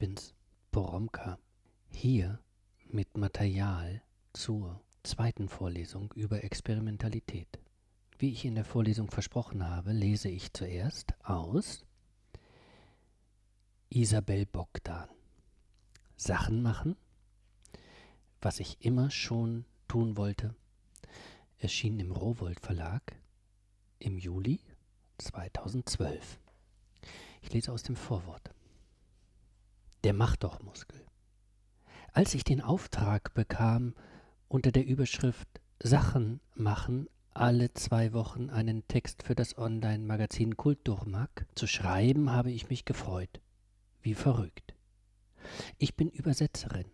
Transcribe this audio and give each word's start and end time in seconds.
bin's, 0.00 0.34
Poromka, 0.72 1.38
hier 1.90 2.40
mit 2.88 3.18
Material 3.18 4.02
zur 4.32 4.80
zweiten 5.02 5.46
Vorlesung 5.46 6.10
über 6.14 6.42
Experimentalität. 6.42 7.60
Wie 8.18 8.32
ich 8.32 8.46
in 8.46 8.54
der 8.54 8.64
Vorlesung 8.64 9.10
versprochen 9.10 9.68
habe, 9.68 9.92
lese 9.92 10.30
ich 10.30 10.54
zuerst 10.54 11.12
aus 11.22 11.84
Isabel 13.90 14.46
Bogdan. 14.46 15.06
Sachen 16.16 16.62
machen, 16.62 16.96
was 18.40 18.58
ich 18.58 18.82
immer 18.82 19.10
schon 19.10 19.66
tun 19.86 20.16
wollte, 20.16 20.54
erschien 21.58 22.00
im 22.00 22.10
Rowold 22.10 22.60
Verlag 22.60 23.02
im 23.98 24.16
Juli 24.16 24.60
2012. 25.18 26.40
Ich 27.42 27.52
lese 27.52 27.70
aus 27.70 27.82
dem 27.82 27.96
Vorwort. 27.96 28.50
Der 30.02 30.14
Mach-doch-Muskel. 30.14 31.04
Als 32.14 32.34
ich 32.34 32.42
den 32.42 32.62
Auftrag 32.62 33.34
bekam, 33.34 33.94
unter 34.48 34.72
der 34.72 34.86
Überschrift 34.86 35.48
Sachen 35.78 36.40
machen 36.54 37.08
alle 37.34 37.74
zwei 37.74 38.14
Wochen 38.14 38.48
einen 38.48 38.88
Text 38.88 39.22
für 39.22 39.34
das 39.34 39.58
Online-Magazin 39.58 40.56
Kulturmag 40.56 41.28
zu 41.54 41.66
schreiben, 41.66 42.30
habe 42.30 42.50
ich 42.50 42.70
mich 42.70 42.86
gefreut. 42.86 43.42
Wie 44.00 44.14
verrückt. 44.14 44.74
Ich 45.76 45.94
bin 45.96 46.08
Übersetzerin. 46.08 46.86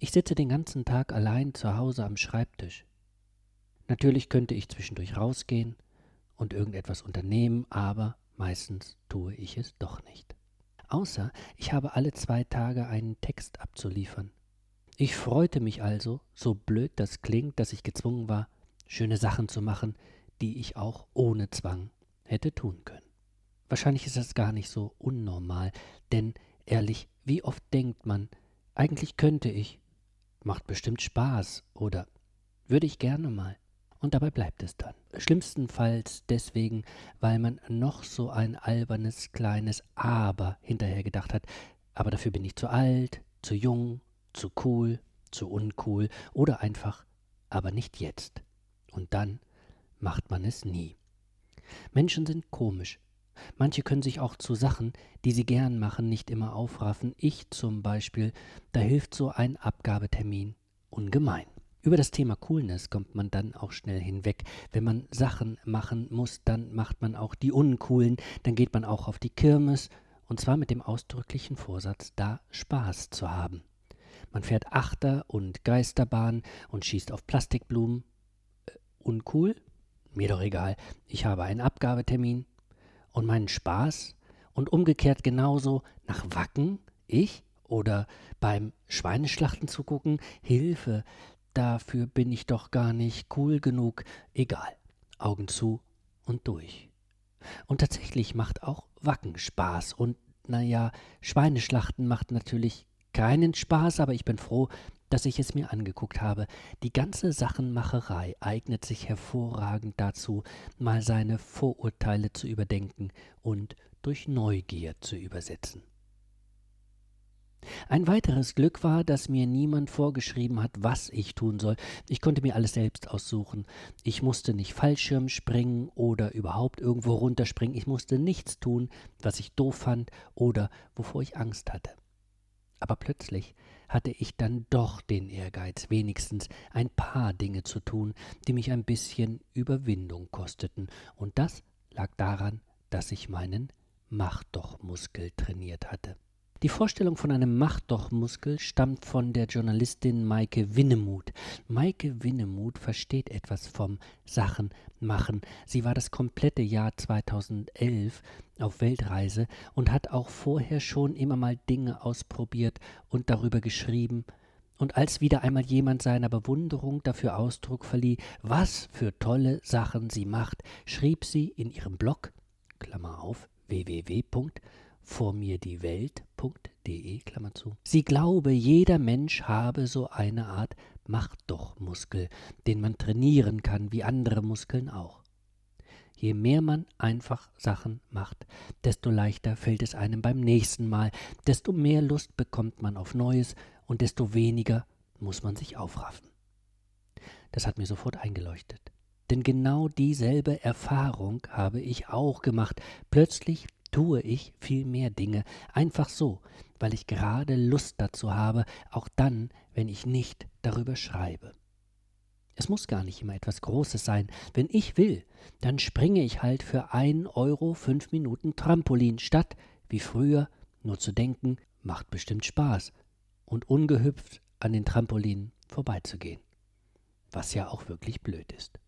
Ich 0.00 0.10
sitze 0.10 0.34
den 0.34 0.48
ganzen 0.48 0.86
Tag 0.86 1.12
allein 1.12 1.52
zu 1.52 1.76
Hause 1.76 2.06
am 2.06 2.16
Schreibtisch. 2.16 2.86
Natürlich 3.88 4.30
könnte 4.30 4.54
ich 4.54 4.70
zwischendurch 4.70 5.18
rausgehen 5.18 5.76
und 6.36 6.54
irgendetwas 6.54 7.02
unternehmen, 7.02 7.66
aber 7.68 8.16
meistens 8.36 8.96
tue 9.10 9.34
ich 9.34 9.58
es 9.58 9.76
doch 9.78 10.02
nicht. 10.04 10.37
Außer 10.88 11.32
ich 11.56 11.72
habe 11.72 11.94
alle 11.94 12.12
zwei 12.12 12.44
Tage 12.44 12.86
einen 12.86 13.20
Text 13.20 13.60
abzuliefern. 13.60 14.30
Ich 14.96 15.14
freute 15.14 15.60
mich 15.60 15.82
also, 15.82 16.20
so 16.34 16.54
blöd 16.54 16.92
das 16.96 17.22
klingt, 17.22 17.60
dass 17.60 17.72
ich 17.72 17.82
gezwungen 17.82 18.28
war, 18.28 18.48
schöne 18.86 19.16
Sachen 19.16 19.48
zu 19.48 19.62
machen, 19.62 19.96
die 20.40 20.58
ich 20.58 20.76
auch 20.76 21.06
ohne 21.14 21.50
Zwang 21.50 21.90
hätte 22.24 22.54
tun 22.54 22.84
können. 22.84 23.06
Wahrscheinlich 23.68 24.06
ist 24.06 24.16
das 24.16 24.34
gar 24.34 24.52
nicht 24.52 24.70
so 24.70 24.94
unnormal, 24.98 25.72
denn 26.10 26.34
ehrlich, 26.64 27.08
wie 27.24 27.44
oft 27.44 27.62
denkt 27.72 28.06
man, 28.06 28.28
eigentlich 28.74 29.16
könnte 29.16 29.50
ich, 29.50 29.78
macht 30.42 30.66
bestimmt 30.66 31.02
Spaß 31.02 31.64
oder 31.74 32.06
würde 32.66 32.86
ich 32.86 32.98
gerne 32.98 33.28
mal. 33.28 33.56
Und 34.00 34.14
dabei 34.14 34.30
bleibt 34.30 34.62
es 34.62 34.76
dann. 34.76 34.94
Schlimmstenfalls 35.16 36.24
deswegen, 36.28 36.84
weil 37.20 37.38
man 37.38 37.60
noch 37.68 38.04
so 38.04 38.30
ein 38.30 38.54
albernes 38.56 39.32
kleines 39.32 39.82
Aber 39.94 40.56
hinterher 40.60 41.02
gedacht 41.02 41.34
hat, 41.34 41.44
aber 41.94 42.10
dafür 42.10 42.30
bin 42.30 42.44
ich 42.44 42.54
zu 42.54 42.68
alt, 42.68 43.22
zu 43.42 43.54
jung, 43.54 44.00
zu 44.32 44.52
cool, 44.64 45.00
zu 45.30 45.50
uncool 45.50 46.08
oder 46.32 46.60
einfach, 46.60 47.04
aber 47.50 47.72
nicht 47.72 47.98
jetzt. 47.98 48.42
Und 48.92 49.12
dann 49.14 49.40
macht 49.98 50.30
man 50.30 50.44
es 50.44 50.64
nie. 50.64 50.96
Menschen 51.92 52.24
sind 52.24 52.50
komisch. 52.50 53.00
Manche 53.56 53.82
können 53.82 54.02
sich 54.02 54.20
auch 54.20 54.36
zu 54.36 54.54
Sachen, 54.54 54.92
die 55.24 55.32
sie 55.32 55.44
gern 55.44 55.78
machen, 55.78 56.08
nicht 56.08 56.30
immer 56.30 56.54
aufraffen. 56.54 57.14
Ich 57.16 57.50
zum 57.50 57.82
Beispiel, 57.82 58.32
da 58.72 58.80
hilft 58.80 59.14
so 59.14 59.30
ein 59.30 59.56
Abgabetermin 59.56 60.54
ungemein. 60.90 61.46
Über 61.88 61.96
das 61.96 62.10
Thema 62.10 62.36
Coolness 62.36 62.90
kommt 62.90 63.14
man 63.14 63.30
dann 63.30 63.54
auch 63.54 63.72
schnell 63.72 63.98
hinweg. 63.98 64.44
Wenn 64.72 64.84
man 64.84 65.08
Sachen 65.10 65.56
machen 65.64 66.06
muss, 66.10 66.42
dann 66.44 66.74
macht 66.74 67.00
man 67.00 67.16
auch 67.16 67.34
die 67.34 67.50
uncoolen, 67.50 68.18
dann 68.42 68.54
geht 68.54 68.74
man 68.74 68.84
auch 68.84 69.08
auf 69.08 69.18
die 69.18 69.30
Kirmes, 69.30 69.88
und 70.26 70.38
zwar 70.38 70.58
mit 70.58 70.68
dem 70.68 70.82
ausdrücklichen 70.82 71.56
Vorsatz, 71.56 72.12
da 72.14 72.42
Spaß 72.50 73.08
zu 73.08 73.30
haben. 73.30 73.62
Man 74.32 74.42
fährt 74.42 74.70
Achter 74.70 75.24
und 75.28 75.64
Geisterbahn 75.64 76.42
und 76.68 76.84
schießt 76.84 77.10
auf 77.10 77.26
Plastikblumen. 77.26 78.04
Äh, 78.66 78.72
uncool? 78.98 79.56
Mir 80.12 80.28
doch 80.28 80.42
egal. 80.42 80.76
Ich 81.06 81.24
habe 81.24 81.44
einen 81.44 81.62
Abgabetermin 81.62 82.44
und 83.12 83.24
meinen 83.24 83.48
Spaß. 83.48 84.14
Und 84.52 84.70
umgekehrt 84.74 85.24
genauso 85.24 85.84
nach 86.06 86.26
Wacken, 86.34 86.80
ich, 87.06 87.44
oder 87.64 88.06
beim 88.40 88.72
Schweineschlachten 88.88 89.68
zu 89.68 89.84
gucken, 89.84 90.20
Hilfe, 90.42 91.04
dafür 91.58 92.06
bin 92.06 92.30
ich 92.30 92.46
doch 92.46 92.70
gar 92.70 92.92
nicht 92.92 93.36
cool 93.36 93.60
genug. 93.60 94.04
Egal. 94.32 94.76
Augen 95.18 95.48
zu 95.48 95.80
und 96.24 96.46
durch. 96.46 96.88
Und 97.66 97.80
tatsächlich 97.80 98.34
macht 98.34 98.62
auch 98.62 98.86
Wacken 99.00 99.36
Spaß. 99.36 99.92
Und 99.92 100.16
naja, 100.46 100.92
Schweineschlachten 101.20 102.06
macht 102.06 102.30
natürlich 102.30 102.86
keinen 103.12 103.54
Spaß, 103.54 103.98
aber 103.98 104.14
ich 104.14 104.24
bin 104.24 104.38
froh, 104.38 104.68
dass 105.10 105.26
ich 105.26 105.40
es 105.40 105.54
mir 105.54 105.72
angeguckt 105.72 106.20
habe. 106.20 106.46
Die 106.84 106.92
ganze 106.92 107.32
Sachenmacherei 107.32 108.36
eignet 108.38 108.84
sich 108.84 109.08
hervorragend 109.08 109.94
dazu, 109.96 110.44
mal 110.78 111.02
seine 111.02 111.38
Vorurteile 111.38 112.32
zu 112.32 112.46
überdenken 112.46 113.10
und 113.42 113.74
durch 114.02 114.28
Neugier 114.28 114.94
zu 115.00 115.16
übersetzen. 115.16 115.82
Ein 117.88 118.06
weiteres 118.06 118.54
Glück 118.54 118.82
war, 118.82 119.04
dass 119.04 119.28
mir 119.28 119.46
niemand 119.46 119.90
vorgeschrieben 119.90 120.62
hat, 120.62 120.72
was 120.78 121.10
ich 121.10 121.34
tun 121.34 121.58
soll. 121.58 121.76
Ich 122.08 122.20
konnte 122.20 122.42
mir 122.42 122.54
alles 122.54 122.74
selbst 122.74 123.10
aussuchen. 123.10 123.66
Ich 124.02 124.22
musste 124.22 124.54
nicht 124.54 124.74
Fallschirm 124.74 125.28
springen 125.28 125.90
oder 125.94 126.34
überhaupt 126.34 126.80
irgendwo 126.80 127.14
runterspringen. 127.14 127.76
Ich 127.76 127.86
musste 127.86 128.18
nichts 128.18 128.58
tun, 128.58 128.88
was 129.20 129.40
ich 129.40 129.52
doof 129.52 129.76
fand 129.76 130.10
oder 130.34 130.70
wovor 130.94 131.22
ich 131.22 131.36
Angst 131.36 131.72
hatte. 131.72 131.90
Aber 132.80 132.96
plötzlich 132.96 133.54
hatte 133.88 134.10
ich 134.10 134.36
dann 134.36 134.66
doch 134.70 135.00
den 135.00 135.28
Ehrgeiz, 135.28 135.86
wenigstens 135.88 136.48
ein 136.72 136.90
paar 136.90 137.32
Dinge 137.32 137.62
zu 137.62 137.80
tun, 137.80 138.14
die 138.46 138.52
mich 138.52 138.70
ein 138.70 138.84
bisschen 138.84 139.40
Überwindung 139.54 140.28
kosteten, 140.30 140.88
und 141.16 141.38
das 141.38 141.62
lag 141.90 142.10
daran, 142.16 142.60
dass 142.90 143.12
ich 143.12 143.28
meinen 143.28 143.72
Mach 144.10 144.42
doch 144.52 144.82
Muskel 144.82 145.32
trainiert 145.36 145.90
hatte. 145.90 146.16
Die 146.64 146.68
Vorstellung 146.68 147.16
von 147.16 147.30
einem 147.30 147.56
Macht-doch-Muskel 147.56 148.58
stammt 148.58 149.04
von 149.04 149.32
der 149.32 149.44
Journalistin 149.44 150.24
Maike 150.24 150.74
Winnemuth. 150.74 151.32
Maike 151.68 152.24
Winnemuth 152.24 152.78
versteht 152.78 153.30
etwas 153.30 153.68
vom 153.68 154.00
Sachen 154.24 154.70
machen. 154.98 155.42
Sie 155.66 155.84
war 155.84 155.94
das 155.94 156.10
komplette 156.10 156.62
Jahr 156.62 156.96
2011 156.96 158.22
auf 158.58 158.80
Weltreise 158.80 159.46
und 159.74 159.92
hat 159.92 160.08
auch 160.10 160.30
vorher 160.30 160.80
schon 160.80 161.14
immer 161.14 161.36
mal 161.36 161.60
Dinge 161.70 162.04
ausprobiert 162.04 162.80
und 163.08 163.30
darüber 163.30 163.60
geschrieben. 163.60 164.24
Und 164.78 164.96
als 164.96 165.20
wieder 165.20 165.42
einmal 165.42 165.64
jemand 165.64 166.02
seiner 166.02 166.28
Bewunderung 166.28 167.04
dafür 167.04 167.38
Ausdruck 167.38 167.84
verlieh, 167.84 168.16
was 168.42 168.88
für 168.90 169.16
tolle 169.20 169.60
Sachen 169.62 170.10
sie 170.10 170.24
macht, 170.24 170.64
schrieb 170.86 171.24
sie 171.24 171.46
in 171.46 171.70
ihrem 171.70 171.98
Blog, 171.98 172.32
Klammer 172.80 173.22
auf, 173.22 173.48
www 173.68 174.24
vormirdiewelt.de, 176.38 177.20
Klammer 177.20 177.54
zu. 177.54 177.76
Sie 177.84 178.04
glaube, 178.04 178.50
jeder 178.50 178.98
Mensch 178.98 179.42
habe 179.42 179.86
so 179.86 180.08
eine 180.08 180.46
Art 180.46 180.74
Macht-doch-Muskel, 181.06 182.28
den 182.66 182.80
man 182.80 182.98
trainieren 182.98 183.62
kann, 183.62 183.92
wie 183.92 184.04
andere 184.04 184.42
Muskeln 184.42 184.88
auch. 184.88 185.22
Je 186.14 186.34
mehr 186.34 186.62
man 186.62 186.86
einfach 186.98 187.48
Sachen 187.56 188.00
macht, 188.10 188.46
desto 188.84 189.10
leichter 189.10 189.56
fällt 189.56 189.82
es 189.82 189.94
einem 189.94 190.20
beim 190.20 190.40
nächsten 190.40 190.88
Mal, 190.88 191.10
desto 191.46 191.72
mehr 191.72 192.02
Lust 192.02 192.36
bekommt 192.36 192.82
man 192.82 192.96
auf 192.96 193.14
Neues 193.14 193.54
und 193.86 194.00
desto 194.00 194.34
weniger 194.34 194.86
muss 195.20 195.42
man 195.42 195.56
sich 195.56 195.76
aufraffen. 195.76 196.28
Das 197.52 197.66
hat 197.66 197.78
mir 197.78 197.86
sofort 197.86 198.16
eingeleuchtet. 198.16 198.80
Denn 199.30 199.42
genau 199.42 199.88
dieselbe 199.88 200.64
Erfahrung 200.64 201.42
habe 201.50 201.80
ich 201.80 202.08
auch 202.08 202.40
gemacht. 202.40 202.80
Plötzlich 203.10 203.66
tue 203.90 204.20
ich 204.20 204.52
viel 204.58 204.84
mehr 204.84 205.10
Dinge, 205.10 205.44
einfach 205.72 206.08
so, 206.08 206.40
weil 206.78 206.94
ich 206.94 207.06
gerade 207.06 207.56
Lust 207.56 207.96
dazu 207.98 208.34
habe, 208.34 208.64
auch 208.90 209.08
dann, 209.16 209.50
wenn 209.74 209.88
ich 209.88 210.06
nicht 210.06 210.46
darüber 210.62 210.96
schreibe. 210.96 211.54
Es 212.54 212.68
muss 212.68 212.88
gar 212.88 213.04
nicht 213.04 213.22
immer 213.22 213.36
etwas 213.36 213.60
Großes 213.60 214.04
sein. 214.04 214.26
Wenn 214.52 214.68
ich 214.70 214.96
will, 214.96 215.24
dann 215.60 215.78
springe 215.78 216.24
ich 216.24 216.42
halt 216.42 216.64
für 216.64 216.92
ein 216.92 217.28
Euro 217.28 217.74
fünf 217.74 218.10
Minuten 218.10 218.56
Trampolin, 218.56 219.20
statt, 219.20 219.56
wie 219.88 220.00
früher, 220.00 220.48
nur 220.82 220.98
zu 220.98 221.12
denken, 221.12 221.56
macht 221.82 222.10
bestimmt 222.10 222.44
Spaß, 222.44 222.92
und 223.44 223.68
ungehüpft 223.68 224.42
an 224.58 224.72
den 224.72 224.84
Trampolinen 224.84 225.52
vorbeizugehen. 225.68 226.40
Was 227.30 227.54
ja 227.54 227.68
auch 227.68 227.88
wirklich 227.88 228.22
blöd 228.22 228.50
ist. 228.52 228.80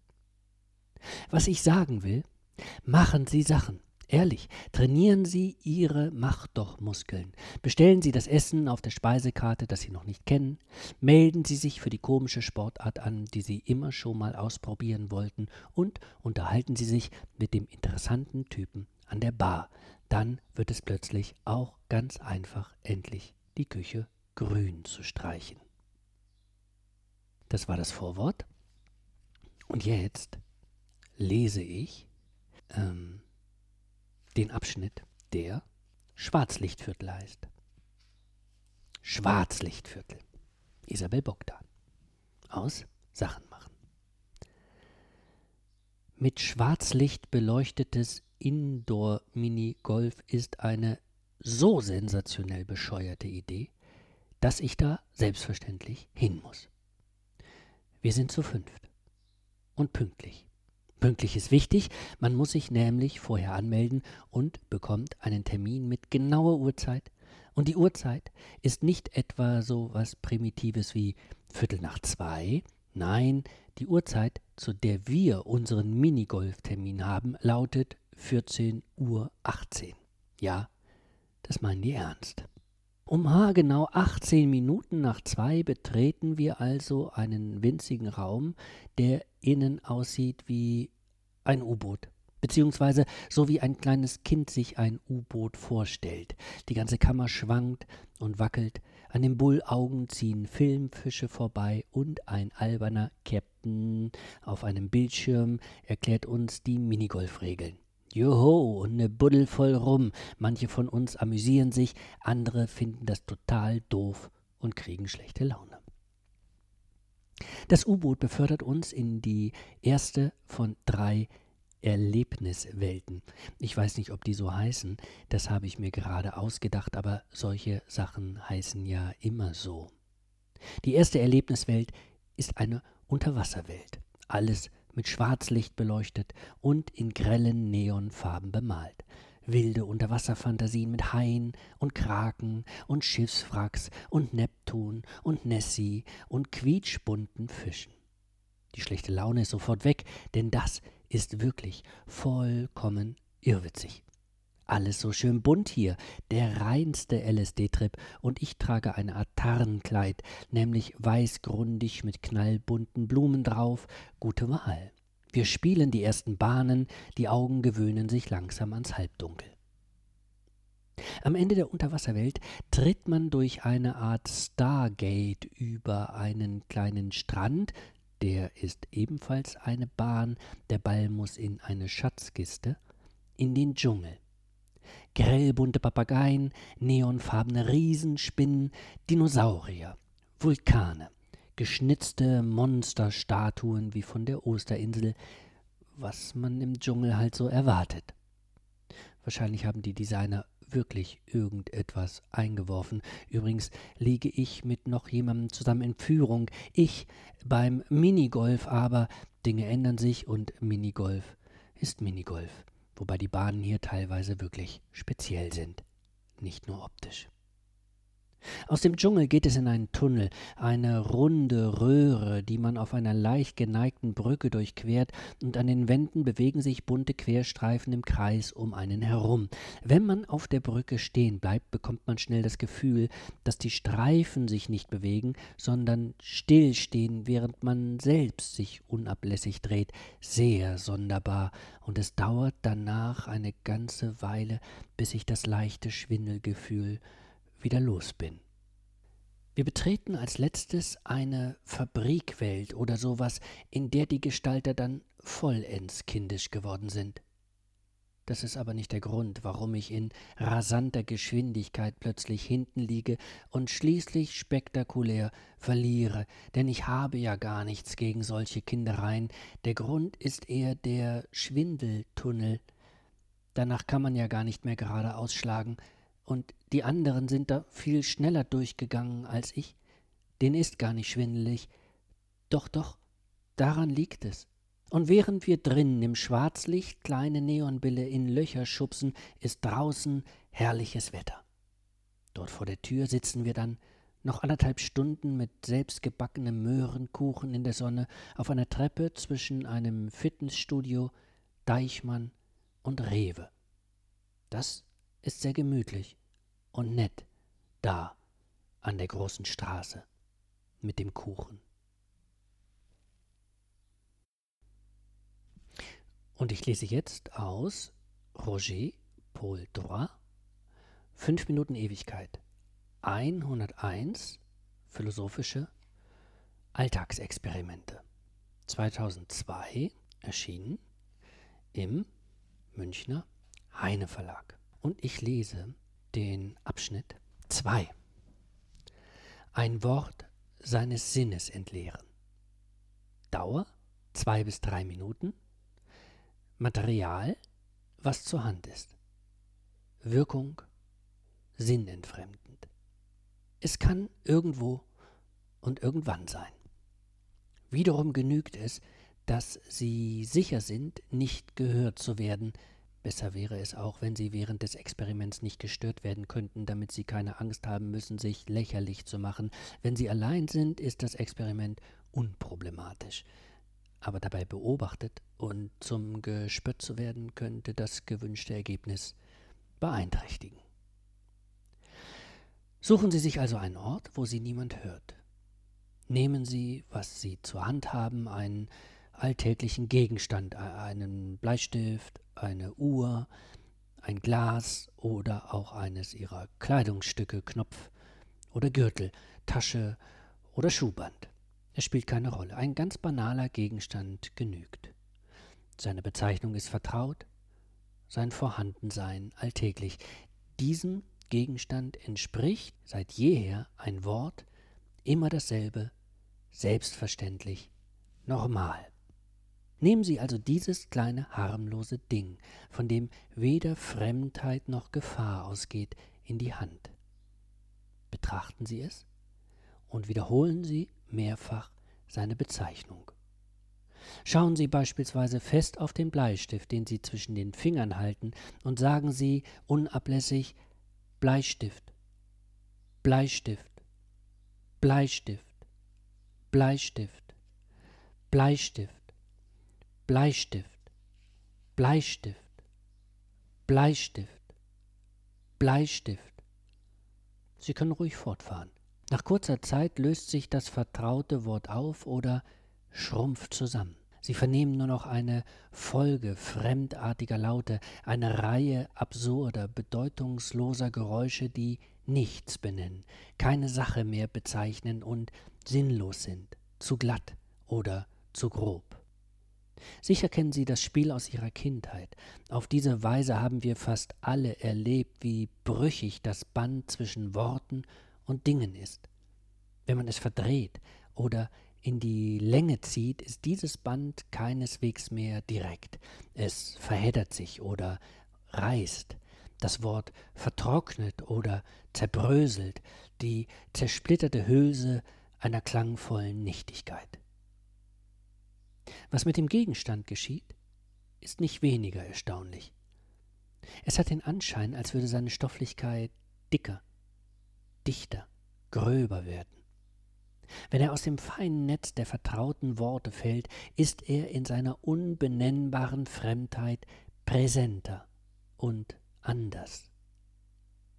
Was 1.31 1.47
ich 1.47 1.63
sagen 1.63 2.03
will, 2.03 2.25
machen 2.85 3.27
Sie 3.27 3.43
Sachen. 3.43 3.81
Ehrlich, 4.13 4.49
trainieren 4.73 5.25
Sie 5.25 5.57
Ihre 5.63 6.11
Macht 6.11 6.51
doch 6.55 6.81
Muskeln. 6.81 7.33
Bestellen 7.63 8.03
Sie 8.03 8.11
das 8.11 8.27
Essen 8.27 8.67
auf 8.67 8.83
der 8.83 8.91
Speisekarte, 8.91 9.69
das 9.69 9.83
Sie 9.83 9.91
noch 9.91 10.03
nicht 10.03 10.27
kennen. 10.27 10.59
Melden 11.01 11.45
Sie 11.45 11.55
sich 11.55 11.81
für 11.81 11.91
die 11.91 11.99
komische 11.99 12.43
Sportart 12.43 12.99
an, 12.99 13.27
die 13.27 13.43
Sie 13.43 13.59
immer 13.59 13.93
schon 13.93 14.19
mal 14.19 14.35
ausprobieren 14.35 15.13
wollten. 15.13 15.47
Und 15.75 16.01
unterhalten 16.23 16.75
Sie 16.75 16.87
sich 16.87 17.13
mit 17.39 17.55
dem 17.55 17.67
interessanten 17.67 18.47
Typen 18.47 18.89
an 19.07 19.21
der 19.21 19.31
Bar. 19.31 19.71
Dann 20.09 20.41
wird 20.57 20.73
es 20.73 20.83
plötzlich 20.83 21.37
auch 21.45 21.79
ganz 21.89 22.17
einfach 22.17 22.75
endlich 22.83 23.37
die 23.59 23.67
Küche 23.67 24.09
grün 24.35 24.85
zu 24.85 25.05
streichen. 25.05 25.61
Das 27.49 27.69
war 27.69 27.77
das 27.77 27.93
Vorwort. 27.93 28.45
Und 29.69 29.87
jetzt 29.87 30.41
lese 31.17 31.63
ich 31.63 32.09
ähm, 32.71 33.21
den 34.37 34.51
Abschnitt, 34.51 35.03
der 35.33 35.63
Schwarzlichtviertel 36.15 37.13
heißt. 37.13 37.49
Schwarzlichtviertel. 39.03 40.19
Isabel 40.87 41.23
Bogdan. 41.23 41.65
Aus 42.49 42.85
Sachen 43.13 43.49
machen. 43.49 43.73
Mit 46.17 46.41
Schwarzlicht 46.41 47.31
beleuchtetes 47.31 48.23
Indoor-Mini-Golf 48.39 50.23
ist 50.27 50.61
eine 50.61 50.99
so 51.39 51.81
sensationell 51.81 52.65
bescheuerte 52.65 53.29
Idee, 53.29 53.71
dass 54.41 54.61
ich 54.61 54.77
da 54.77 55.01
selbstverständlich 55.13 56.09
hin 56.13 56.41
muss. 56.43 56.69
Wir 58.03 58.13
sind 58.13 58.31
zu 58.33 58.43
fünft. 58.43 58.91
Und 59.75 59.93
pünktlich. 59.93 60.47
Pünktlich 61.01 61.35
ist 61.35 61.51
wichtig, 61.51 61.89
man 62.19 62.35
muss 62.35 62.53
sich 62.53 62.71
nämlich 62.71 63.21
vorher 63.21 63.55
anmelden 63.55 64.03
und 64.31 64.61
bekommt 64.69 65.17
einen 65.21 65.45
Termin 65.45 65.89
mit 65.89 66.11
genauer 66.11 66.59
Uhrzeit. 66.59 67.11
Und 67.55 67.69
die 67.69 67.77
Uhrzeit 67.77 68.31
ist 68.61 68.83
nicht 68.83 69.17
etwa 69.17 69.63
so 69.63 69.91
was 69.95 70.15
Primitives 70.15 70.95
wie 70.95 71.17
Viertel 71.49 71.81
nach 71.81 71.99
zwei. 72.01 72.63
Nein, 72.93 73.45
die 73.79 73.87
Uhrzeit, 73.87 74.43
zu 74.57 74.75
der 74.75 75.07
wir 75.09 75.47
unseren 75.47 75.99
Minigolftermin 75.99 77.07
haben, 77.07 77.35
lautet 77.41 77.97
14.18 78.19 78.83
Uhr. 78.99 79.31
Ja, 80.39 80.69
das 81.43 81.63
meinen 81.63 81.81
die 81.81 81.93
ernst. 81.93 82.45
Um 83.11 83.29
haargenau 83.29 83.89
18 83.91 84.49
Minuten 84.49 85.01
nach 85.01 85.21
zwei 85.23 85.65
betreten 85.65 86.39
wir 86.39 86.61
also 86.61 87.11
einen 87.11 87.61
winzigen 87.61 88.07
Raum, 88.07 88.55
der 88.99 89.25
innen 89.41 89.85
aussieht 89.85 90.45
wie 90.47 90.91
ein 91.43 91.61
U-Boot, 91.61 92.07
beziehungsweise 92.41 93.07
so 93.29 93.49
wie 93.49 93.61
ein 93.61 93.79
kleines 93.79 94.23
Kind 94.23 94.49
sich 94.49 94.79
ein 94.79 95.01
U-Boot 95.09 95.57
vorstellt. 95.57 96.37
Die 96.69 96.75
ganze 96.75 96.99
Kammer 96.99 97.27
schwankt 97.27 97.89
und 98.21 98.39
wackelt, 98.39 98.81
an 99.09 99.23
den 99.23 99.37
Bullaugen 99.37 100.09
ziehen 100.09 100.47
Filmfische 100.47 101.27
vorbei 101.27 101.85
und 101.91 102.29
ein 102.29 102.53
alberner 102.55 103.11
Captain 103.25 104.13
auf 104.41 104.63
einem 104.63 104.89
Bildschirm 104.89 105.59
erklärt 105.83 106.27
uns 106.27 106.63
die 106.63 106.79
Minigolfregeln. 106.79 107.77
Joho, 108.13 108.81
und 108.81 108.97
ne 108.97 109.09
Buddel 109.09 109.47
voll 109.47 109.75
rum. 109.75 110.13
Manche 110.39 110.69
von 110.69 110.89
uns 110.89 111.17
amüsieren 111.17 111.73
sich, 111.73 111.95
andere 112.21 112.67
finden 112.67 113.07
das 113.07 113.25
total 113.25 113.83
doof 113.89 114.31
und 114.59 114.77
kriegen 114.77 115.09
schlechte 115.09 115.45
Laune. 115.45 115.79
Das 117.69 117.87
U-Boot 117.87 118.21
befördert 118.21 118.63
uns 118.63 118.93
in 118.93 119.23
die 119.23 119.53
erste 119.81 120.33
von 120.45 120.77
drei 120.85 121.29
Erlebniswelten. 121.83 123.23
Ich 123.59 123.75
weiß 123.77 123.97
nicht, 123.97 124.11
ob 124.11 124.25
die 124.25 124.35
so 124.35 124.53
heißen, 124.53 124.99
das 125.31 125.49
habe 125.49 125.67
ich 125.67 125.79
mir 125.79 125.91
gerade 125.91 126.37
ausgedacht, 126.37 126.97
aber 126.97 127.23
solche 127.31 127.83
Sachen 127.87 128.47
heißen 128.49 128.85
ja 128.85 129.13
immer 129.21 129.55
so. 129.55 129.89
Die 130.85 130.95
erste 130.95 131.21
Erlebniswelt 131.21 131.93
ist 132.37 132.59
eine 132.59 132.83
Unterwasserwelt. 133.07 134.01
Alles 134.29 134.71
mit 134.95 135.09
Schwarzlicht 135.09 135.77
beleuchtet 135.77 136.33
und 136.61 136.91
in 136.91 137.11
grellen 137.11 137.71
Neonfarben 137.71 138.53
bemalt. 138.53 139.05
Wilde 139.47 139.85
Unterwasserfantasien 139.85 140.91
mit 140.91 141.13
Haien 141.13 141.53
und 141.79 141.95
Kraken 141.95 142.65
und 142.87 143.05
Schiffswracks 143.05 143.91
und 144.11 144.35
Neptun 144.35 145.03
und 145.23 145.45
Nessie 145.45 146.05
und 146.29 146.53
quietschbunten 146.53 147.49
Fischen. 147.49 147.93
Die 148.77 148.81
schlechte 148.81 149.13
Laune 149.13 149.43
ist 149.43 149.51
sofort 149.51 149.85
weg, 149.85 150.05
denn 150.35 150.51
das 150.51 150.83
ist 151.09 151.41
wirklich 151.41 151.83
vollkommen 152.07 153.17
irrwitzig. 153.41 154.05
Alles 154.71 155.01
so 155.01 155.11
schön 155.11 155.43
bunt 155.43 155.69
hier, 155.69 155.97
der 156.31 156.61
reinste 156.61 157.21
LSD-Trip 157.29 157.97
und 158.21 158.41
ich 158.41 158.57
trage 158.57 158.95
ein 158.95 159.11
Art 159.11 159.29
Tarnkleid, 159.35 160.23
nämlich 160.53 160.95
weißgrundig 160.97 162.05
mit 162.05 162.23
knallbunten 162.23 163.09
Blumen 163.09 163.43
drauf, 163.43 163.89
gute 164.21 164.49
Wahl. 164.49 164.93
Wir 165.33 165.45
spielen 165.45 165.91
die 165.91 166.05
ersten 166.05 166.37
Bahnen, 166.37 166.87
die 167.19 167.29
Augen 167.29 167.63
gewöhnen 167.63 168.09
sich 168.09 168.31
langsam 168.31 168.73
ans 168.73 168.97
Halbdunkel. 168.97 169.49
Am 171.25 171.35
Ende 171.35 171.57
der 171.57 171.73
Unterwasserwelt 171.73 172.39
tritt 172.71 173.09
man 173.09 173.31
durch 173.31 173.65
eine 173.65 173.97
Art 173.97 174.29
Stargate 174.29 175.47
über 175.47 176.15
einen 176.15 176.63
kleinen 176.69 177.11
Strand, 177.11 177.73
der 178.23 178.57
ist 178.57 178.87
ebenfalls 178.93 179.57
eine 179.57 179.89
Bahn, 179.89 180.37
der 180.69 180.79
Ball 180.79 181.09
muss 181.09 181.39
in 181.39 181.59
eine 181.59 181.89
Schatzkiste, 181.89 182.77
in 183.37 183.53
den 183.57 183.75
Dschungel. 183.75 184.17
Grellbunte 185.15 185.81
Papageien, 185.81 186.53
neonfarbene 186.79 187.69
Riesenspinnen, 187.69 188.71
Dinosaurier, 189.09 189.97
Vulkane, 190.39 191.11
geschnitzte 191.57 192.43
Monsterstatuen 192.43 193.93
wie 193.95 194.03
von 194.03 194.25
der 194.25 194.47
Osterinsel, 194.47 195.15
was 195.97 196.35
man 196.35 196.61
im 196.61 196.79
Dschungel 196.79 197.17
halt 197.17 197.35
so 197.35 197.49
erwartet. 197.49 198.15
Wahrscheinlich 199.25 199.67
haben 199.67 199.83
die 199.83 199.93
Designer 199.93 200.47
wirklich 200.71 201.21
irgendetwas 201.27 202.23
eingeworfen. 202.31 203.03
Übrigens 203.29 203.71
liege 203.99 204.29
ich 204.29 204.65
mit 204.65 204.89
noch 204.89 205.09
jemandem 205.09 205.53
zusammen 205.53 205.83
in 205.83 205.95
Führung. 205.95 206.51
Ich 206.73 207.07
beim 207.45 207.83
Minigolf, 207.89 208.67
aber 208.67 209.09
Dinge 209.45 209.67
ändern 209.67 209.99
sich 209.99 210.29
und 210.29 210.53
Minigolf 210.63 211.37
ist 211.75 212.01
Minigolf 212.01 212.65
wobei 213.01 213.17
die 213.17 213.29
Bahnen 213.29 213.63
hier 213.63 213.81
teilweise 213.81 214.41
wirklich 214.41 214.83
speziell 214.93 215.53
sind, 215.53 215.83
nicht 216.39 216.69
nur 216.69 216.85
optisch. 216.85 217.29
Aus 218.69 218.81
dem 218.81 218.97
Dschungel 218.97 219.29
geht 219.29 219.47
es 219.47 219.57
in 219.57 219.67
einen 219.67 219.91
Tunnel, 219.93 220.31
eine 220.57 221.01
runde 221.01 221.81
Röhre, 221.81 222.43
die 222.43 222.59
man 222.59 222.77
auf 222.77 222.95
einer 222.95 223.15
leicht 223.15 223.57
geneigten 223.57 224.15
Brücke 224.15 224.51
durchquert, 224.51 225.13
und 225.43 225.57
an 225.57 225.67
den 225.67 225.89
Wänden 225.89 226.25
bewegen 226.25 226.63
sich 226.63 226.85
bunte 226.85 227.15
Querstreifen 227.15 227.93
im 227.93 228.03
Kreis 228.03 228.53
um 228.53 228.75
einen 228.75 229.03
herum. 229.03 229.49
Wenn 229.85 230.05
man 230.05 230.25
auf 230.25 230.49
der 230.49 230.61
Brücke 230.61 230.99
stehen 230.99 231.41
bleibt, 231.41 231.71
bekommt 231.71 232.07
man 232.07 232.19
schnell 232.19 232.43
das 232.43 232.59
Gefühl, 232.59 233.09
dass 233.45 233.59
die 233.59 233.71
Streifen 233.71 234.49
sich 234.49 234.69
nicht 234.69 234.91
bewegen, 234.91 235.35
sondern 235.57 236.15
stillstehen, 236.23 237.27
während 237.27 237.63
man 237.63 237.99
selbst 238.01 238.55
sich 238.55 238.83
unablässig 238.89 239.63
dreht. 239.63 239.93
Sehr 240.21 240.79
sonderbar, 240.79 241.53
und 241.83 241.99
es 241.99 242.15
dauert 242.15 242.55
danach 242.63 243.29
eine 243.29 243.53
ganze 243.65 244.21
Weile, 244.23 244.61
bis 244.97 245.11
sich 245.11 245.27
das 245.27 245.47
leichte 245.47 245.91
Schwindelgefühl 245.91 247.01
wieder 247.63 247.81
los 247.81 248.13
bin. 248.13 248.41
Wir 249.55 249.65
betreten 249.65 250.17
als 250.17 250.39
letztes 250.39 250.99
eine 251.05 251.57
Fabrikwelt 251.65 252.75
oder 252.75 252.97
sowas, 252.97 253.41
in 253.71 253.91
der 253.91 254.07
die 254.07 254.21
Gestalter 254.21 254.75
dann 254.75 255.03
vollends 255.21 256.07
kindisch 256.07 256.51
geworden 256.51 256.89
sind. 256.89 257.23
Das 258.27 258.45
ist 258.45 258.57
aber 258.57 258.75
nicht 258.75 258.93
der 258.93 259.01
Grund, 259.01 259.43
warum 259.43 259.75
ich 259.75 259.91
in 259.91 260.11
rasanter 260.37 261.03
Geschwindigkeit 261.03 261.99
plötzlich 261.99 262.45
hinten 262.45 262.81
liege 262.81 263.17
und 263.51 263.71
schließlich 263.71 264.39
spektakulär 264.39 265.33
verliere, 265.59 266.27
denn 266.55 266.69
ich 266.69 266.87
habe 266.87 267.19
ja 267.19 267.35
gar 267.35 267.65
nichts 267.65 267.97
gegen 267.97 268.23
solche 268.23 268.63
Kindereien. 268.63 269.31
Der 269.65 269.75
Grund 269.75 270.17
ist 270.17 270.49
eher 270.49 270.77
der 270.77 271.27
Schwindeltunnel. 271.33 272.61
Danach 273.55 273.89
kann 273.89 274.03
man 274.03 274.15
ja 274.15 274.29
gar 274.29 274.45
nicht 274.45 274.65
mehr 274.65 274.77
gerade 274.77 275.17
ausschlagen, 275.17 275.77
und 276.31 276.55
die 276.73 276.85
anderen 276.85 277.29
sind 277.29 277.51
da 277.51 277.65
viel 277.69 278.03
schneller 278.03 278.45
durchgegangen 278.45 279.27
als 279.27 279.57
ich. 279.57 279.77
Den 280.41 280.55
ist 280.55 280.79
gar 280.79 280.93
nicht 280.93 281.11
schwindelig. 281.11 281.69
Doch, 282.49 282.69
doch, 282.69 282.99
daran 283.57 283.91
liegt 283.91 284.25
es. 284.25 284.47
Und 284.89 285.09
während 285.09 285.47
wir 285.47 285.57
drinnen 285.57 286.03
im 286.03 286.15
Schwarzlicht 286.15 287.03
kleine 287.05 287.41
Neonbille 287.41 288.09
in 288.09 288.29
Löcher 288.29 288.67
schubsen, 288.67 289.15
ist 289.41 289.65
draußen 289.65 290.25
herrliches 290.51 291.13
Wetter. 291.13 291.45
Dort 292.35 292.51
vor 292.51 292.67
der 292.67 292.81
Tür 292.83 293.07
sitzen 293.07 293.45
wir 293.45 293.55
dann, 293.55 293.79
noch 294.23 294.43
anderthalb 294.43 294.81
Stunden 294.81 295.37
mit 295.37 295.51
selbstgebackenem 295.65 296.63
Möhrenkuchen 296.63 297.55
in 297.55 297.65
der 297.65 297.73
Sonne, 297.73 298.07
auf 298.37 298.51
einer 298.51 298.69
Treppe 298.69 299.15
zwischen 299.15 299.65
einem 299.65 300.11
Fitnessstudio, 300.11 301.11
Deichmann 301.65 302.31
und 302.83 303.01
Rewe. 303.11 303.49
Das 304.51 304.85
ist 305.23 305.41
sehr 305.41 305.55
gemütlich 305.55 306.20
und 306.73 306.95
nett 306.95 307.25
da 307.83 308.17
an 308.81 308.99
der 308.99 309.09
großen 309.09 309.45
Straße 309.45 310.05
mit 310.81 310.99
dem 310.99 311.13
Kuchen. 311.13 311.61
Und 316.35 316.53
ich 316.53 316.65
lese 316.65 316.87
jetzt 316.87 317.35
aus 317.35 317.93
Roger 318.35 318.93
Paul 319.35 319.67
Droit 319.73 320.09
Fünf 321.23 321.49
Minuten 321.49 321.75
Ewigkeit. 321.75 322.41
101 323.03 324.41
philosophische 324.89 325.69
Alltagsexperimente. 326.73 328.03
2002 328.69 329.91
erschienen 330.21 330.79
im 331.75 332.07
Münchner 332.75 333.27
Heine 333.75 334.09
Verlag. 334.09 334.59
Und 334.81 335.05
ich 335.05 335.21
lese 335.21 335.75
den 336.15 336.59
Abschnitt 336.65 337.17
2. 337.49 337.89
Ein 339.53 339.83
Wort 339.83 340.27
seines 340.59 341.13
Sinnes 341.13 341.49
entleeren. 341.49 342.07
Dauer 343.31 343.67
zwei 344.13 344.45
bis 344.45 344.61
drei 344.61 344.85
Minuten. 344.85 345.35
Material, 346.59 347.37
was 347.99 348.25
zur 348.25 348.45
Hand 348.45 348.67
ist. 348.67 348.97
Wirkung 350.03 350.61
sinnentfremdend. 351.57 352.69
Es 353.61 353.79
kann 353.79 354.09
irgendwo 354.25 354.83
und 355.61 355.83
irgendwann 355.83 356.27
sein. 356.27 356.53
Wiederum 357.71 358.13
genügt 358.13 358.57
es, 358.57 358.81
dass 359.27 359.61
sie 359.69 360.25
sicher 360.25 360.61
sind, 360.61 361.03
nicht 361.11 361.55
gehört 361.55 361.99
zu 361.99 362.19
werden. 362.19 362.53
Besser 363.03 363.33
wäre 363.33 363.59
es 363.59 363.75
auch, 363.75 364.03
wenn 364.03 364.15
sie 364.15 364.33
während 364.33 364.63
des 364.63 364.75
Experiments 364.75 365.41
nicht 365.41 365.59
gestört 365.59 366.05
werden 366.05 366.29
könnten, 366.29 366.67
damit 366.67 366.93
sie 366.93 367.05
keine 367.05 367.41
Angst 367.41 367.67
haben 367.67 367.91
müssen, 367.91 368.19
sich 368.19 368.49
lächerlich 368.49 369.07
zu 369.07 369.19
machen. 369.19 369.51
Wenn 369.83 369.97
sie 369.97 370.11
allein 370.11 370.49
sind, 370.49 370.81
ist 370.81 371.03
das 371.03 371.15
Experiment 371.15 371.81
unproblematisch. 372.13 373.25
Aber 374.01 374.21
dabei 374.21 374.45
beobachtet 374.45 375.23
und 375.39 375.71
zum 375.81 376.21
Gespött 376.21 376.83
zu 376.83 376.99
werden, 376.99 377.35
könnte 377.35 377.73
das 377.73 378.05
gewünschte 378.05 378.55
Ergebnis 378.55 379.15
beeinträchtigen. 379.79 380.59
Suchen 382.83 383.11
Sie 383.11 383.19
sich 383.19 383.41
also 383.41 383.57
einen 383.57 383.77
Ort, 383.77 384.11
wo 384.15 384.25
Sie 384.25 384.41
niemand 384.41 384.85
hört. 384.85 385.15
Nehmen 386.09 386.45
Sie, 386.45 386.85
was 386.91 387.21
Sie 387.21 387.39
zur 387.43 387.67
Hand 387.67 387.93
haben, 387.93 388.27
einen 388.27 388.69
alltäglichen 389.21 389.89
Gegenstand, 389.89 390.57
einen 390.57 391.39
Bleistift, 391.39 392.21
eine 392.35 392.75
Uhr, 392.75 393.29
ein 394.01 394.21
Glas 394.21 394.89
oder 394.97 395.55
auch 395.55 395.73
eines 395.73 396.15
Ihrer 396.15 396.49
Kleidungsstücke, 396.59 397.43
Knopf 397.43 397.91
oder 398.53 398.71
Gürtel, 398.71 399.13
Tasche 399.47 399.99
oder 400.53 400.71
Schuhband. 400.71 401.29
Es 401.75 401.85
spielt 401.85 402.07
keine 402.07 402.31
Rolle. 402.31 402.57
Ein 402.57 402.75
ganz 402.75 402.99
banaler 402.99 403.49
Gegenstand 403.49 404.37
genügt. 404.37 404.93
Seine 405.79 406.03
Bezeichnung 406.03 406.55
ist 406.55 406.69
vertraut, 406.69 407.27
sein 408.09 408.31
Vorhandensein 408.33 409.33
alltäglich. 409.37 409.99
Diesem 410.59 411.05
Gegenstand 411.29 411.97
entspricht 412.07 412.75
seit 412.85 413.13
jeher 413.13 413.69
ein 413.77 414.05
Wort, 414.05 414.45
immer 415.05 415.29
dasselbe, 415.29 415.91
selbstverständlich, 416.51 417.71
normal. 418.27 418.90
Nehmen 419.81 420.05
Sie 420.05 420.21
also 420.21 420.37
dieses 420.37 420.91
kleine 420.91 421.29
harmlose 421.31 421.99
Ding, 421.99 422.37
von 422.71 422.87
dem 422.87 423.09
weder 423.35 423.77
Fremdheit 423.77 424.69
noch 424.69 424.93
Gefahr 424.93 425.47
ausgeht, 425.47 425.97
in 426.25 426.39
die 426.39 426.55
Hand. 426.55 426.91
Betrachten 428.11 428.67
Sie 428.67 428.83
es 428.83 429.07
und 429.89 430.09
wiederholen 430.09 430.65
Sie 430.65 430.91
mehrfach 431.09 431.71
seine 432.09 432.37
Bezeichnung. 432.37 433.11
Schauen 434.25 434.57
Sie 434.57 434.67
beispielsweise 434.67 435.41
fest 435.41 435.79
auf 435.79 435.93
den 435.93 436.11
Bleistift, 436.11 436.71
den 436.73 436.87
Sie 436.87 437.01
zwischen 437.01 437.35
den 437.35 437.53
Fingern 437.53 437.97
halten, 437.97 438.33
und 438.65 438.79
sagen 438.79 439.13
Sie 439.13 439.45
unablässig 439.67 440.55
Bleistift, 441.21 441.93
Bleistift, 443.03 443.71
Bleistift, 444.81 445.47
Bleistift, 446.51 447.35
Bleistift, 448.31 449.00
Bleistift, 450.11 450.91
Bleistift, 451.77 452.65
Bleistift, 453.69 454.43
Bleistift. 455.61 456.35
Sie 457.59 457.75
können 457.75 457.93
ruhig 457.93 458.17
fortfahren. 458.17 458.71
Nach 459.13 459.23
kurzer 459.23 459.63
Zeit 459.63 460.01
löst 460.01 460.29
sich 460.31 460.49
das 460.51 460.69
vertraute 460.69 461.45
Wort 461.45 461.71
auf 461.71 462.09
oder 462.09 462.43
schrumpft 462.91 463.55
zusammen. 463.55 463.95
Sie 464.21 464.35
vernehmen 464.35 464.77
nur 464.77 464.89
noch 464.89 465.07
eine 465.07 465.45
Folge 465.71 466.35
fremdartiger 466.35 467.39
Laute, 467.39 467.79
eine 468.03 468.43
Reihe 468.43 468.89
absurder, 468.97 469.69
bedeutungsloser 469.69 470.91
Geräusche, 470.91 471.51
die 471.51 471.79
nichts 472.07 472.59
benennen, 472.59 473.05
keine 473.39 473.69
Sache 473.69 474.03
mehr 474.03 474.27
bezeichnen 474.27 475.05
und 475.05 475.31
sinnlos 475.65 476.25
sind, 476.25 476.57
zu 476.81 476.97
glatt 476.97 477.37
oder 477.69 478.09
zu 478.33 478.51
grob. 478.51 479.00
Sicher 480.03 480.29
kennen 480.29 480.53
Sie 480.53 480.65
das 480.65 480.83
Spiel 480.83 481.11
aus 481.11 481.33
Ihrer 481.33 481.51
Kindheit. 481.51 482.17
Auf 482.49 482.67
diese 482.67 483.03
Weise 483.03 483.41
haben 483.41 483.63
wir 483.63 483.77
fast 483.77 484.15
alle 484.21 484.61
erlebt, 484.61 485.13
wie 485.21 485.49
brüchig 485.65 486.23
das 486.23 486.45
Band 486.45 486.91
zwischen 486.91 487.35
Worten 487.35 487.83
und 488.27 488.47
Dingen 488.47 488.75
ist. 488.75 489.09
Wenn 489.87 489.97
man 489.97 490.09
es 490.09 490.19
verdreht 490.19 490.81
oder 491.15 491.51
in 491.83 491.99
die 491.99 492.39
Länge 492.39 492.81
zieht, 492.81 493.23
ist 493.23 493.45
dieses 493.45 493.79
Band 493.79 494.31
keineswegs 494.31 495.11
mehr 495.11 495.41
direkt. 495.43 495.99
Es 496.35 496.77
verheddert 496.79 497.33
sich 497.33 497.63
oder 497.63 497.99
reißt. 498.51 499.17
Das 499.61 499.83
Wort 499.83 500.13
vertrocknet 500.35 501.23
oder 501.29 501.63
zerbröselt, 501.93 502.81
die 503.21 503.47
zersplitterte 503.73 504.47
Hülse 504.47 505.03
einer 505.39 505.61
klangvollen 505.61 506.43
Nichtigkeit. 506.43 507.19
Was 509.11 509.25
mit 509.25 509.37
dem 509.37 509.49
Gegenstand 509.49 510.07
geschieht, 510.07 510.55
ist 511.21 511.41
nicht 511.41 511.63
weniger 511.63 512.05
erstaunlich. 512.05 512.73
Es 513.85 513.99
hat 513.99 514.11
den 514.11 514.23
Anschein, 514.23 514.75
als 514.75 514.95
würde 514.95 515.07
seine 515.07 515.31
Stofflichkeit 515.31 516.11
dicker, 516.53 516.83
dichter, 517.87 518.27
gröber 518.71 519.27
werden. 519.27 519.61
Wenn 520.71 520.81
er 520.81 520.93
aus 520.93 521.03
dem 521.03 521.19
feinen 521.19 521.67
Netz 521.67 521.95
der 521.95 522.07
vertrauten 522.07 522.79
Worte 522.79 523.13
fällt, 523.13 523.49
ist 523.77 524.09
er 524.09 524.31
in 524.31 524.45
seiner 524.45 524.83
unbenennbaren 524.83 526.07
Fremdheit 526.07 526.87
präsenter 527.25 528.09
und 528.57 528.99
anders. 529.21 529.90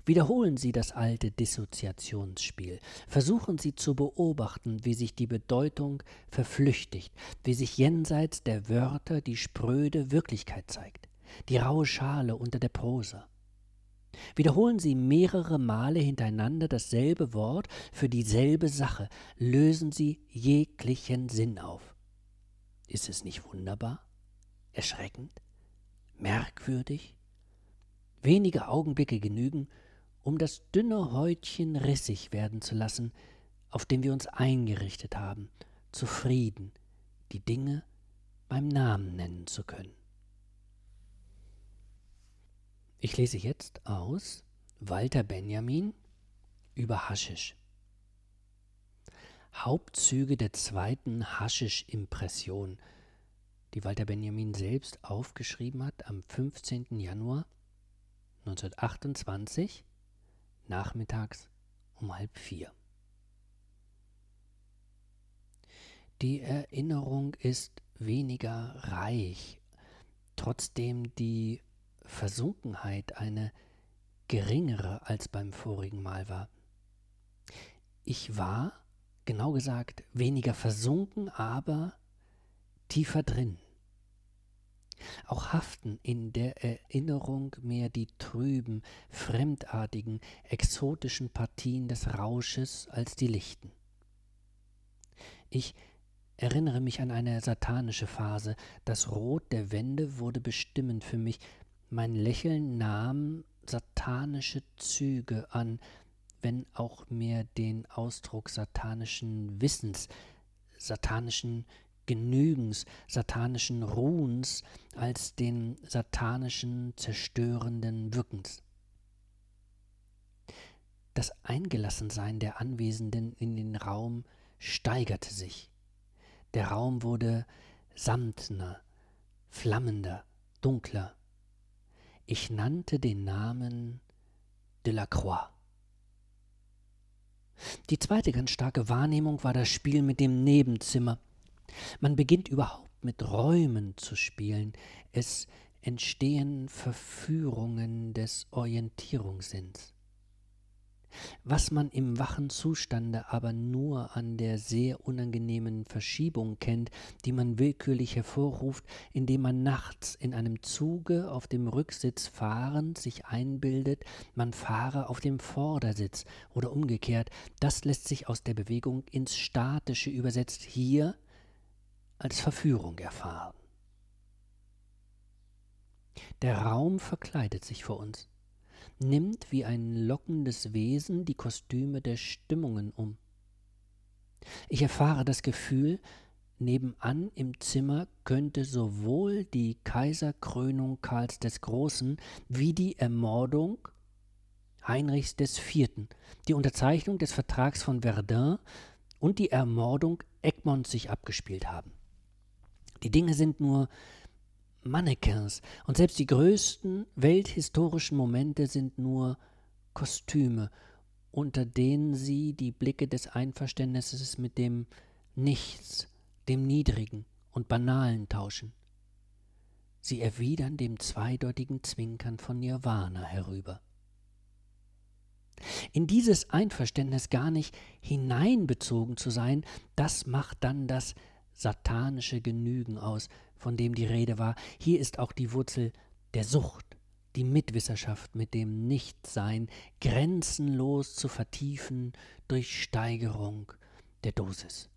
Wiederholen 0.06 0.58
Sie 0.58 0.72
das 0.72 0.92
alte 0.92 1.32
Dissoziationsspiel. 1.32 2.80
Versuchen 3.08 3.58
Sie 3.58 3.76
zu 3.76 3.96
beobachten, 3.96 4.84
wie 4.84 4.94
sich 4.94 5.16
die 5.16 5.28
Bedeutung 5.28 6.02
verflüchtigt, 6.30 7.14
wie 7.44 7.54
sich 7.54 7.78
jenseits 7.78 8.44
der 8.44 8.68
Wörter 8.68 9.22
die 9.22 9.38
spröde 9.38 10.12
Wirklichkeit 10.12 10.70
zeigt, 10.72 11.08
die 11.50 11.58
raue 11.58 11.86
Schale 11.86 12.36
unter 12.36 12.60
der 12.60 12.70
Prosa. 12.70 13.28
Wiederholen 14.36 14.80
Sie 14.80 14.96
mehrere 14.96 15.58
Male 15.58 16.00
hintereinander 16.00 16.68
dasselbe 16.68 17.34
Wort 17.34 17.68
für 17.94 18.10
dieselbe 18.10 18.70
Sache, 18.70 19.08
lösen 19.38 19.92
Sie 19.92 20.20
jeglichen 20.30 21.30
Sinn 21.30 21.60
auf. 21.60 21.96
Ist 22.88 23.08
es 23.08 23.24
nicht 23.24 23.46
wunderbar? 23.46 24.06
Erschreckend? 24.74 25.32
Merkwürdig? 26.18 27.16
Wenige 28.22 28.68
Augenblicke 28.68 29.20
genügen, 29.20 29.68
um 30.24 30.38
das 30.38 30.62
dünne 30.72 31.12
Häutchen 31.12 31.76
rissig 31.76 32.32
werden 32.32 32.62
zu 32.62 32.76
lassen, 32.76 33.12
auf 33.70 33.86
dem 33.86 34.04
wir 34.04 34.14
uns 34.14 34.28
eingerichtet 34.28 35.16
haben, 35.16 35.50
zufrieden, 35.92 36.72
die 37.32 37.40
Dinge 37.40 37.84
beim 38.48 38.68
Namen 38.68 39.16
nennen 39.16 39.48
zu 39.48 39.64
können. 39.64 39.94
Ich 43.00 43.18
lese 43.18 43.38
jetzt 43.38 43.86
aus 43.86 44.44
Walter 44.80 45.24
Benjamin 45.24 45.94
über 46.76 47.10
Haschisch. 47.10 47.56
Hauptzüge 49.54 50.38
der 50.38 50.54
zweiten 50.54 51.40
Haschisch-Impression, 51.40 52.78
die 53.74 53.84
Walter 53.84 54.06
Benjamin 54.06 54.54
selbst 54.54 55.04
aufgeschrieben 55.04 55.84
hat 55.84 56.08
am 56.08 56.22
15. 56.24 57.00
Januar 57.00 57.46
1928, 58.46 59.84
nachmittags 60.72 61.50
um 61.96 62.16
halb 62.18 62.36
vier. 62.38 62.72
Die 66.22 66.42
Erinnerung 66.42 67.36
ist 67.36 67.82
weniger 68.00 68.76
reich, 68.78 69.60
trotzdem 70.36 71.14
die 71.16 71.62
Versunkenheit 72.04 73.18
eine 73.18 73.52
geringere 74.28 75.06
als 75.08 75.28
beim 75.28 75.52
vorigen 75.52 76.02
Mal 76.02 76.30
war. 76.30 76.50
Ich 78.04 78.38
war, 78.38 78.72
genau 79.26 79.52
gesagt, 79.52 80.04
weniger 80.14 80.54
versunken, 80.54 81.30
aber 81.30 81.94
tiefer 82.88 83.24
drin. 83.24 83.60
Auch 85.26 85.54
haften 85.54 86.00
in 86.04 86.34
der 86.34 86.64
Erinnerung 86.64 87.56
mehr 87.62 87.90
die 87.90 88.08
trüben, 88.18 88.82
fremdartigen, 89.10 90.20
exotischen 90.44 91.30
Partien 91.30 91.88
des 91.88 92.18
Rausches 92.18 92.88
als 92.90 93.16
die 93.16 93.28
lichten. 93.28 93.72
Ich 95.50 95.76
erinnere 96.38 96.82
mich 96.82 97.02
an 97.02 97.12
eine 97.12 97.40
satanische 97.42 98.08
Phase. 98.08 98.56
Das 98.86 99.12
Rot 99.12 99.44
der 99.52 99.72
Wände 99.72 100.18
wurde 100.18 100.40
bestimmend 100.40 101.04
für 101.04 101.18
mich. 101.18 101.40
Mein 101.90 102.16
Lächeln 102.16 102.78
nahm 102.78 103.44
satanische 103.70 104.64
Züge 104.78 105.48
an, 105.54 105.80
wenn 106.42 106.66
auch 106.74 107.10
mehr 107.10 107.44
den 107.58 107.86
Ausdruck 107.86 108.50
satanischen 108.50 109.62
Wissens, 109.62 110.08
satanischen 110.78 111.66
Genügens, 112.06 112.86
satanischen 113.08 113.84
Ruhens 113.84 114.64
als 114.96 115.36
den 115.36 115.78
satanischen 115.88 116.94
zerstörenden 116.98 118.14
Wirkens. 118.14 118.64
Das 121.14 121.32
Eingelassensein 121.44 122.40
der 122.40 122.62
Anwesenden 122.62 123.34
in 123.34 123.56
den 123.56 123.76
Raum 123.76 124.24
steigerte 124.60 125.34
sich. 125.34 125.70
Der 126.54 126.68
Raum 126.70 127.04
wurde 127.04 127.46
samtner, 127.96 128.82
flammender, 129.50 130.24
dunkler. 130.62 131.16
Ich 132.26 132.50
nannte 132.50 133.00
den 133.00 133.24
Namen 133.24 134.00
de 134.86 134.94
la 134.94 135.06
Croix. 135.06 135.50
Die 137.90 138.00
zweite 138.00 138.32
ganz 138.32 138.52
starke 138.52 138.90
Wahrnehmung 138.90 139.44
war 139.44 139.54
das 139.54 139.70
Spiel 139.70 140.02
mit 140.02 140.20
dem 140.20 140.44
Nebenzimmer. 140.44 141.20
Man 142.00 142.16
beginnt 142.16 142.50
überhaupt 142.50 143.04
mit 143.04 143.24
Räumen 143.24 143.96
zu 143.98 144.16
spielen. 144.16 144.74
Es 145.12 145.48
entstehen 145.82 146.70
Verführungen 146.70 148.14
des 148.14 148.48
Orientierungssinns. 148.52 149.94
Was 151.44 151.72
man 151.72 151.90
im 151.90 152.20
wachen 152.20 152.50
Zustande 152.50 153.26
aber 153.30 153.54
nur 153.54 154.16
an 154.16 154.38
der 154.38 154.58
sehr 154.58 155.06
unangenehmen 155.06 155.86
Verschiebung 155.86 156.58
kennt, 156.60 156.90
die 157.26 157.34
man 157.34 157.60
willkürlich 157.60 158.16
hervorruft, 158.16 158.86
indem 159.12 159.42
man 159.42 159.64
nachts 159.64 160.16
in 160.16 160.34
einem 160.34 160.64
Zuge 160.64 161.30
auf 161.30 161.48
dem 161.48 161.68
Rücksitz 161.68 162.28
fahrend 162.28 162.98
sich 162.98 163.26
einbildet, 163.26 164.06
man 164.36 164.54
fahre 164.54 165.10
auf 165.10 165.20
dem 165.20 165.40
Vordersitz 165.40 166.26
oder 166.54 166.72
umgekehrt, 166.72 167.30
das 167.60 167.84
lässt 167.84 168.08
sich 168.08 168.30
aus 168.30 168.44
der 168.44 168.54
Bewegung 168.54 169.04
ins 169.12 169.36
Statische 169.36 170.10
übersetzt 170.10 170.62
hier 170.62 171.16
als 172.22 172.40
Verführung 172.40 172.98
erfahren. 173.00 173.56
Der 176.42 176.58
Raum 176.58 177.00
verkleidet 177.00 177.66
sich 177.66 177.84
vor 177.84 178.00
uns 178.00 178.28
nimmt 179.02 179.52
wie 179.52 179.66
ein 179.66 179.96
lockendes 179.96 180.74
Wesen 180.74 181.26
die 181.26 181.34
Kostüme 181.34 182.02
der 182.02 182.18
Stimmungen 182.18 182.92
um. 182.92 183.18
Ich 184.70 184.82
erfahre 184.82 185.26
das 185.26 185.42
Gefühl, 185.42 186.00
nebenan 186.60 187.32
im 187.36 187.60
Zimmer 187.60 188.08
könnte 188.24 188.66
sowohl 188.66 189.46
die 189.46 189.78
Kaiserkrönung 189.84 191.02
Karls 191.02 191.40
des 191.40 191.62
Großen 191.62 192.18
wie 192.48 192.74
die 192.74 192.98
Ermordung 192.98 193.88
Heinrichs 194.88 195.36
IV., 195.40 195.90
die 196.48 196.54
Unterzeichnung 196.54 197.20
des 197.20 197.34
Vertrags 197.34 197.84
von 197.84 198.02
Verdun 198.02 198.58
und 199.20 199.38
die 199.38 199.52
Ermordung 199.52 200.24
Egmonts 200.42 200.90
sich 200.90 201.12
abgespielt 201.12 201.72
haben. 201.72 201.92
Die 203.04 203.10
Dinge 203.10 203.34
sind 203.34 203.60
nur 203.60 203.90
Mannequins. 204.84 205.62
Und 205.86 205.98
selbst 205.98 206.20
die 206.20 206.26
größten 206.26 207.06
welthistorischen 207.16 208.18
Momente 208.18 208.68
sind 208.68 208.98
nur 208.98 209.38
Kostüme, 209.94 210.72
unter 211.32 211.66
denen 211.66 212.16
sie 212.16 212.54
die 212.54 212.72
Blicke 212.72 213.08
des 213.08 213.28
Einverständnisses 213.28 214.38
mit 214.38 214.58
dem 214.58 214.88
Nichts, 215.36 216.08
dem 216.48 216.66
Niedrigen 216.68 217.26
und 217.52 217.68
Banalen 217.68 218.28
tauschen. 218.28 218.74
Sie 220.02 220.22
erwidern 220.22 220.78
dem 220.78 221.00
zweideutigen 221.00 221.84
Zwinkern 221.84 222.38
von 222.38 222.60
Nirvana 222.60 223.24
herüber. 223.24 223.82
In 225.94 226.08
dieses 226.08 226.50
Einverständnis 226.50 227.30
gar 227.30 227.52
nicht 227.52 227.78
hineinbezogen 228.00 229.16
zu 229.16 229.30
sein, 229.30 229.64
das 229.96 230.26
macht 230.26 230.64
dann 230.64 230.88
das 230.88 231.14
satanische 231.62 232.42
Genügen 232.42 232.98
aus, 232.98 233.30
von 233.58 233.78
dem 233.78 233.96
die 233.96 234.06
Rede 234.06 234.38
war. 234.38 234.56
Hier 234.80 235.00
ist 235.00 235.20
auch 235.20 235.32
die 235.32 235.54
Wurzel 235.54 235.94
der 236.34 236.44
Sucht, 236.44 236.98
die 237.36 237.44
Mitwisserschaft 237.44 238.36
mit 238.36 238.54
dem 238.54 238.88
Nichtsein 238.88 239.68
grenzenlos 240.00 241.16
zu 241.16 241.28
vertiefen 241.28 242.14
durch 242.48 242.82
Steigerung 242.82 243.72
der 244.24 244.32
Dosis. 244.32 244.90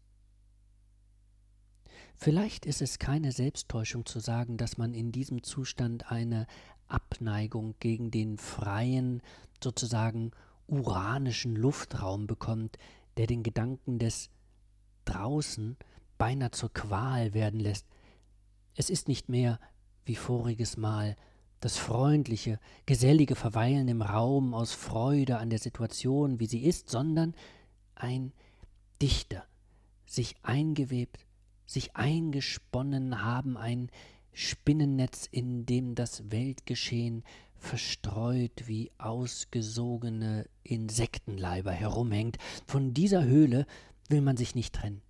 Vielleicht 2.16 2.64
ist 2.64 2.80
es 2.80 2.98
keine 2.98 3.32
Selbsttäuschung 3.32 4.06
zu 4.06 4.20
sagen, 4.20 4.56
dass 4.56 4.78
man 4.78 4.94
in 4.94 5.12
diesem 5.12 5.42
Zustand 5.42 6.10
eine 6.10 6.46
Abneigung 6.86 7.74
gegen 7.80 8.10
den 8.10 8.38
freien, 8.38 9.20
sozusagen 9.62 10.30
uranischen 10.66 11.56
Luftraum 11.56 12.26
bekommt, 12.26 12.78
der 13.16 13.26
den 13.26 13.42
Gedanken 13.42 13.98
des 13.98 14.30
draußen 15.04 15.76
beinahe 16.18 16.50
zur 16.50 16.72
Qual 16.72 17.34
werden 17.34 17.60
lässt. 17.60 17.86
Es 18.74 18.90
ist 18.90 19.08
nicht 19.08 19.28
mehr, 19.28 19.60
wie 20.04 20.16
voriges 20.16 20.76
Mal, 20.76 21.16
das 21.60 21.78
freundliche, 21.78 22.60
gesellige 22.84 23.36
Verweilen 23.36 23.88
im 23.88 24.02
Raum 24.02 24.52
aus 24.52 24.72
Freude 24.72 25.38
an 25.38 25.48
der 25.48 25.58
Situation, 25.58 26.38
wie 26.38 26.46
sie 26.46 26.64
ist, 26.64 26.90
sondern 26.90 27.34
ein 27.94 28.32
dichter, 29.00 29.44
sich 30.04 30.34
eingewebt, 30.42 31.24
sich 31.64 31.96
eingesponnen 31.96 33.22
haben, 33.22 33.56
ein 33.56 33.90
Spinnennetz, 34.32 35.26
in 35.30 35.64
dem 35.64 35.94
das 35.94 36.30
Weltgeschehen 36.30 37.24
verstreut 37.54 38.64
wie 38.66 38.90
ausgesogene 38.98 40.46
Insektenleiber 40.64 41.72
herumhängt. 41.72 42.36
Von 42.66 42.92
dieser 42.92 43.24
Höhle 43.24 43.66
will 44.08 44.20
man 44.20 44.36
sich 44.36 44.54
nicht 44.54 44.74
trennen. 44.74 45.00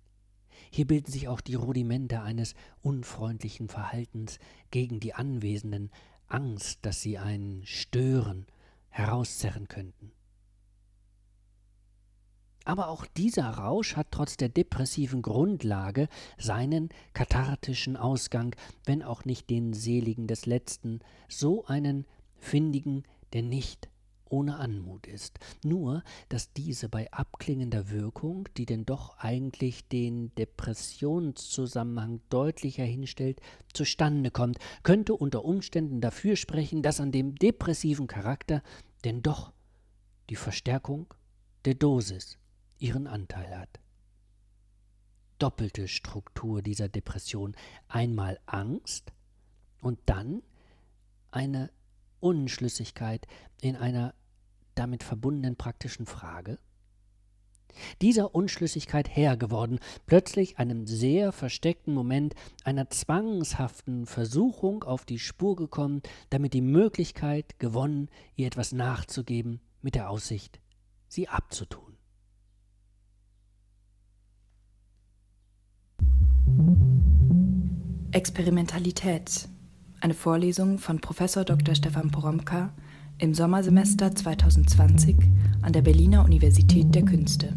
Hier 0.75 0.85
bilden 0.85 1.09
sich 1.09 1.29
auch 1.29 1.39
die 1.39 1.55
Rudimente 1.55 2.21
eines 2.21 2.53
unfreundlichen 2.81 3.69
Verhaltens 3.69 4.39
gegen 4.71 4.99
die 4.99 5.13
Anwesenden, 5.13 5.89
Angst, 6.27 6.79
dass 6.81 7.01
sie 7.01 7.17
einen 7.17 7.65
stören, 7.65 8.45
herauszerren 8.89 9.69
könnten. 9.69 10.11
Aber 12.65 12.89
auch 12.89 13.05
dieser 13.05 13.51
Rausch 13.51 13.95
hat 13.95 14.07
trotz 14.11 14.35
der 14.35 14.49
depressiven 14.49 15.21
Grundlage 15.21 16.09
seinen 16.37 16.89
kathartischen 17.13 17.95
Ausgang, 17.95 18.53
wenn 18.83 19.01
auch 19.01 19.23
nicht 19.23 19.49
den 19.49 19.71
seligen 19.71 20.27
des 20.27 20.45
letzten, 20.45 20.99
so 21.29 21.63
einen 21.67 22.05
findigen, 22.35 23.03
der 23.31 23.43
nicht 23.43 23.87
ohne 24.29 24.57
Anmut 24.57 25.07
ist, 25.07 25.39
nur 25.63 26.03
dass 26.29 26.51
diese 26.53 26.89
bei 26.89 27.11
abklingender 27.11 27.89
Wirkung, 27.89 28.47
die 28.57 28.65
denn 28.65 28.85
doch 28.85 29.17
eigentlich 29.17 29.87
den 29.87 30.33
Depressionszusammenhang 30.35 32.21
deutlicher 32.29 32.83
hinstellt, 32.83 33.39
zustande 33.73 34.31
kommt, 34.31 34.57
könnte 34.83 35.13
unter 35.13 35.45
Umständen 35.45 36.01
dafür 36.01 36.35
sprechen, 36.35 36.81
dass 36.81 36.99
an 36.99 37.11
dem 37.11 37.35
depressiven 37.35 38.07
Charakter 38.07 38.61
denn 39.03 39.21
doch 39.21 39.53
die 40.29 40.35
Verstärkung 40.35 41.13
der 41.65 41.75
Dosis 41.75 42.37
ihren 42.79 43.07
Anteil 43.07 43.57
hat. 43.57 43.79
Doppelte 45.39 45.87
Struktur 45.87 46.61
dieser 46.61 46.87
Depression, 46.87 47.55
einmal 47.87 48.39
Angst 48.45 49.11
und 49.81 49.99
dann 50.05 50.41
eine 51.31 51.69
Unschlüssigkeit 52.19 53.27
in 53.61 53.75
einer 53.75 54.13
damit 54.75 55.03
verbundenen 55.03 55.55
praktischen 55.55 56.05
Frage? 56.05 56.59
Dieser 58.01 58.33
Unschlüssigkeit 58.33 59.09
Herr 59.09 59.37
geworden, 59.37 59.79
plötzlich 60.05 60.59
einem 60.59 60.87
sehr 60.87 61.31
versteckten 61.31 61.93
Moment 61.93 62.33
einer 62.63 62.89
zwangshaften 62.89 64.05
Versuchung 64.05 64.83
auf 64.83 65.05
die 65.05 65.19
Spur 65.19 65.55
gekommen, 65.55 66.01
damit 66.29 66.53
die 66.53 66.61
Möglichkeit 66.61 67.59
gewonnen, 67.59 68.09
ihr 68.35 68.47
etwas 68.47 68.71
nachzugeben, 68.71 69.59
mit 69.81 69.95
der 69.95 70.09
Aussicht, 70.09 70.59
sie 71.07 71.27
abzutun. 71.27 71.97
Experimentalität 78.11 79.49
eine 80.05 80.13
Vorlesung 80.13 80.77
von 80.77 81.01
Prof. 81.01 81.17
Dr. 81.17 81.73
Stefan 81.73 82.11
Poromka 82.11 82.71
im 83.17 83.33
Sommersemester 83.33 84.13
2020 84.13 85.17
an 85.63 85.73
der 85.73 85.81
Berliner 85.81 86.23
Universität 86.23 86.93
der 86.93 87.05
Künste. 87.05 87.51